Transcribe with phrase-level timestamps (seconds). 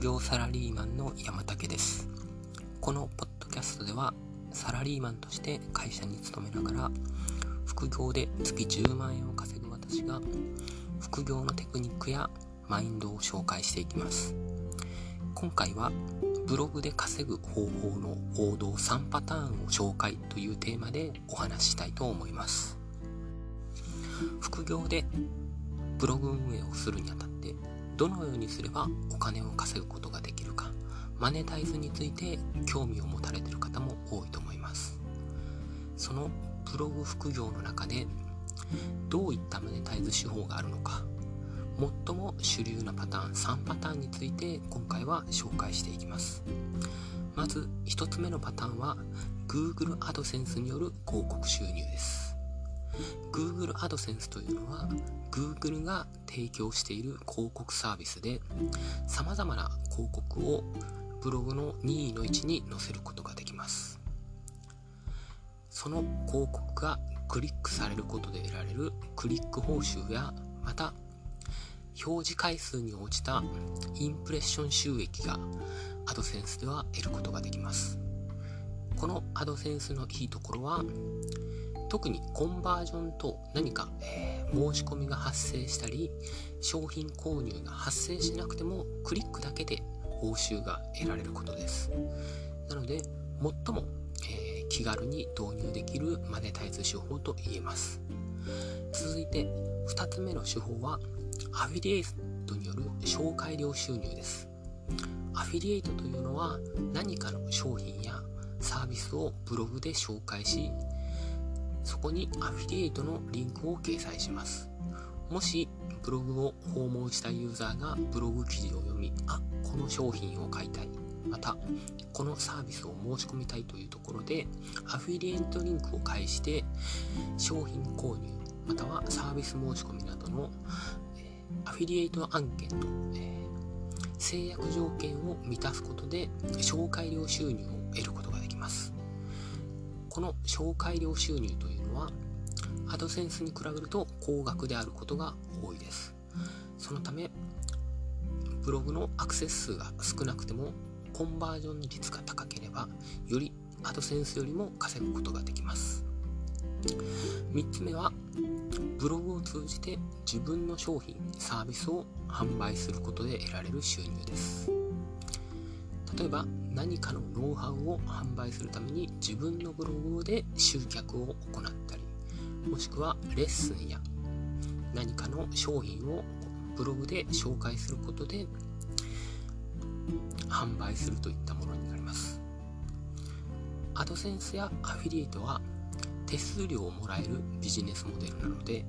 [0.00, 2.08] 業サラリーマンの山竹です。
[2.80, 4.14] このポッドキャストでは
[4.50, 6.90] サラリーマンとして会社に勤めながら
[7.66, 10.22] 副業で月10万円を稼ぐ私が
[11.00, 12.30] 副業のテクニックや
[12.66, 14.34] マインドを紹介していきます。
[15.34, 15.92] 今回は
[16.46, 22.78] ブログで稼ぐ方法の王道3パターンを紹介というテーマでお話ししたいと思います。
[24.40, 25.04] 副業で
[25.98, 27.29] ブログ運営をするにあたって
[28.00, 30.72] どのようにすればお金を稼ぐことができるか
[31.18, 34.98] マネタイズについて興味を持たれてる方も多いと思います。
[35.98, 36.30] その
[36.72, 38.06] ブログ副業の中で
[39.10, 41.04] どういったマネタイズ手法があるのか
[42.06, 46.42] 最も主流なパターン3パターンについて今回は紹介していきます。
[47.36, 48.96] まず1つ目のパターンは
[49.46, 52.29] Google AdSense による広告収入です。
[53.32, 54.88] Google AdSense というのは
[55.30, 58.40] Google が提供している広告サービスで
[59.06, 60.64] 様々な広告を
[61.20, 64.00] ブログの任意の位置に載せることができます。
[65.68, 70.92] その広告がクリックされることで得られるクリック報酬やまた
[72.04, 73.42] 表示回数に応じた
[73.94, 75.38] インプレッション収益が
[76.06, 77.98] AdSense では得ることができます。
[78.96, 80.82] この AdSense のいいところは
[81.90, 86.10] 特にコンバージョンと何か、えー、申し込みが発生したり
[86.60, 91.90] 商品購入が発生しなくてもクリックだけで報酬が得られることです。
[92.68, 93.02] なので
[93.42, 93.84] 最も、
[94.24, 98.00] えー、気軽に導入できるマネタイズ手法と言えます。
[98.92, 99.46] 続いて
[99.88, 101.00] 2つ目の手法は
[101.52, 102.02] アフィリエイ
[102.46, 104.48] トによる紹介料収入です。
[105.34, 106.58] アフィリエイトというのは
[106.92, 108.22] 何かの商品や
[108.60, 110.70] サービスをブログで紹介し
[111.90, 114.70] そこにアフィリエイトのリンクを掲載します。
[115.28, 115.68] もし
[116.04, 120.88] ブログを訪問したユーザーがブログ記事を読みあこの商品を買いたい。
[121.28, 121.56] また
[122.12, 124.46] このサービスを申し込みたいというところで
[124.86, 126.64] アフィリエイトリンクを介して
[127.36, 128.30] 商品購入
[128.68, 130.48] またはサービス申し込みなどの、
[131.18, 133.44] えアフィリエイト案件の、え
[134.16, 138.94] 制約条件を満たすことで紹介料収入を得ることができます。
[140.10, 142.10] この紹介料収入というのは
[142.88, 146.14] アドセンスに比べると高額であることが多いです。
[146.78, 147.30] そのため
[148.62, 150.72] ブログのアクセス数が少なくても
[151.12, 152.88] コンバージョン率が高ければ
[153.26, 153.52] より
[153.82, 156.04] アドセンスよりも稼ぐことができます。
[157.52, 158.12] 3つ目は
[158.98, 164.70] ブログを通じて自分の商品サービスを販売することで得られる収入です。
[166.16, 172.02] 例えば何かのノウハウを販売するために自分のブログで集客を行ったり
[172.68, 174.00] もしくはレッスンや
[174.94, 176.24] 何かの商品を
[176.76, 178.46] ブログで紹介することで
[180.48, 182.40] 販売するといったものになります。
[183.94, 185.60] アドセンスやアフィリエイトは
[186.26, 188.84] 手数料をもらえるビジネスモデルなので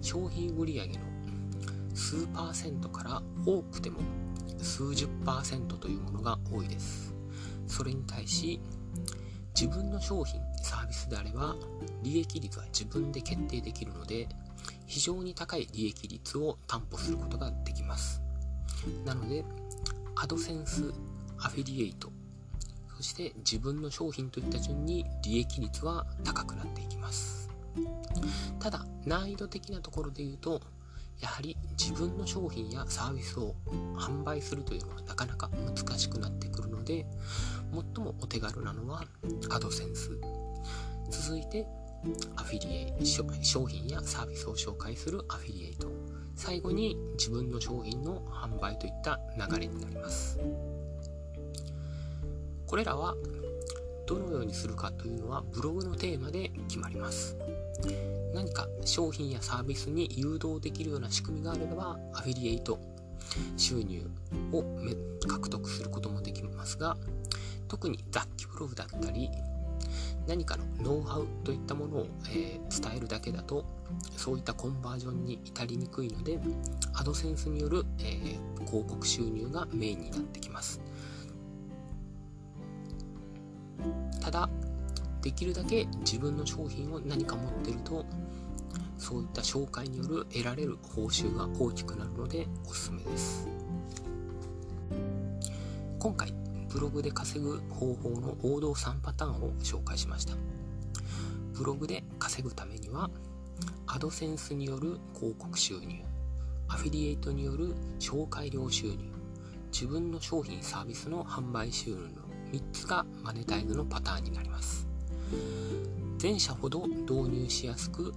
[0.00, 0.94] 商品売上の
[1.94, 4.00] 数パーセントから多くても
[4.62, 7.14] 数十パーセントというものが多いです。
[7.66, 8.60] それに対し
[9.54, 11.56] 自分の商品サービスであれば
[12.02, 14.28] 利益率は自分で決定できるので
[14.86, 18.22] 非常に高い利益率を担保することができます。
[19.04, 19.44] なので
[20.16, 20.92] アドセンス
[21.38, 22.10] アフィリエイト
[22.96, 27.50] そして自分の商品といった順に利益率は高くなっていきます。
[28.60, 30.60] ただ難易度的なところで言うと
[31.20, 33.54] やはり自分の商品やサービスを
[33.96, 37.06] 販売するというのはなかなか難しくなってくるので
[37.72, 39.04] 最もお手軽なのは
[39.50, 40.10] アドセンス
[41.10, 41.66] 続いて
[42.36, 45.88] アフィリエイ商品やサービスを紹介するアフィリエイト。
[46.34, 50.40] 最後に自分の商品の販売といった流れになります。
[52.66, 53.14] これらは
[54.14, 57.36] どのようにするかというのはブログのテーマで決まります。
[58.34, 62.78] 何か商品やサービスに誘導できるような仕組みがあればアフィリエイト
[63.56, 64.08] 収入
[64.52, 64.64] を
[65.26, 66.96] 獲得することもできますが
[67.68, 69.30] 特に雑記ブログだったり
[70.26, 73.64] 何かのノウハウといったものを、えー、伝えるだけだと
[74.16, 76.38] そういったコンバージョンに至りにくいので
[76.94, 80.80] アドセンスによる、えー、広告収入がメインになってきます。
[84.20, 84.48] ただ
[85.20, 88.04] できるだけ自分の商品を何か持ってると
[88.98, 93.48] そういった紹介による得られる報酬が大きくなるのでおすすめです。
[95.98, 96.34] 今回
[96.68, 100.34] ブログで稼ぐ方法の王道3パターンを紹介しました。
[101.52, 103.10] ブログで稼ぐためには
[103.86, 106.02] アドセンスによる広告収入
[106.68, 108.96] アフィリエイトによる紹介料収入
[109.70, 112.08] 自分の商品サービスの販売収入
[112.52, 114.86] 3つがマネタイズのパターンになります。
[116.22, 118.14] 前者ほど導入しやすく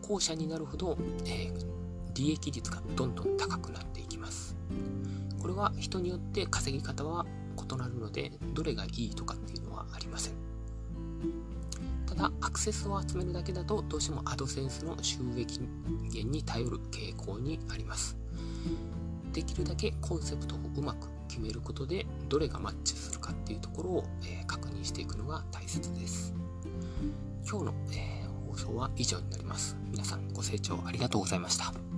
[0.00, 1.66] 後者になるほど、えー、
[2.14, 4.56] 利益率がどんどん高くなっていきます。
[5.40, 7.26] これは人によって稼ぎ方は
[7.56, 10.34] 異なるのでどれがいいとかっていうのはありません。
[12.06, 15.60] ただアクセスを集めるだけだとどうしてもアドセンスの収益
[16.12, 18.16] 源に頼る傾向にあります。
[19.32, 26.34] できるだけコンセプトをうまく決めることでどれがマッチするかっていうところを、え、確認していくのが大切です。
[27.48, 29.78] 今日の、え、放送は以上になります。
[29.90, 31.91] 皆さんご清聴ありがとうございました。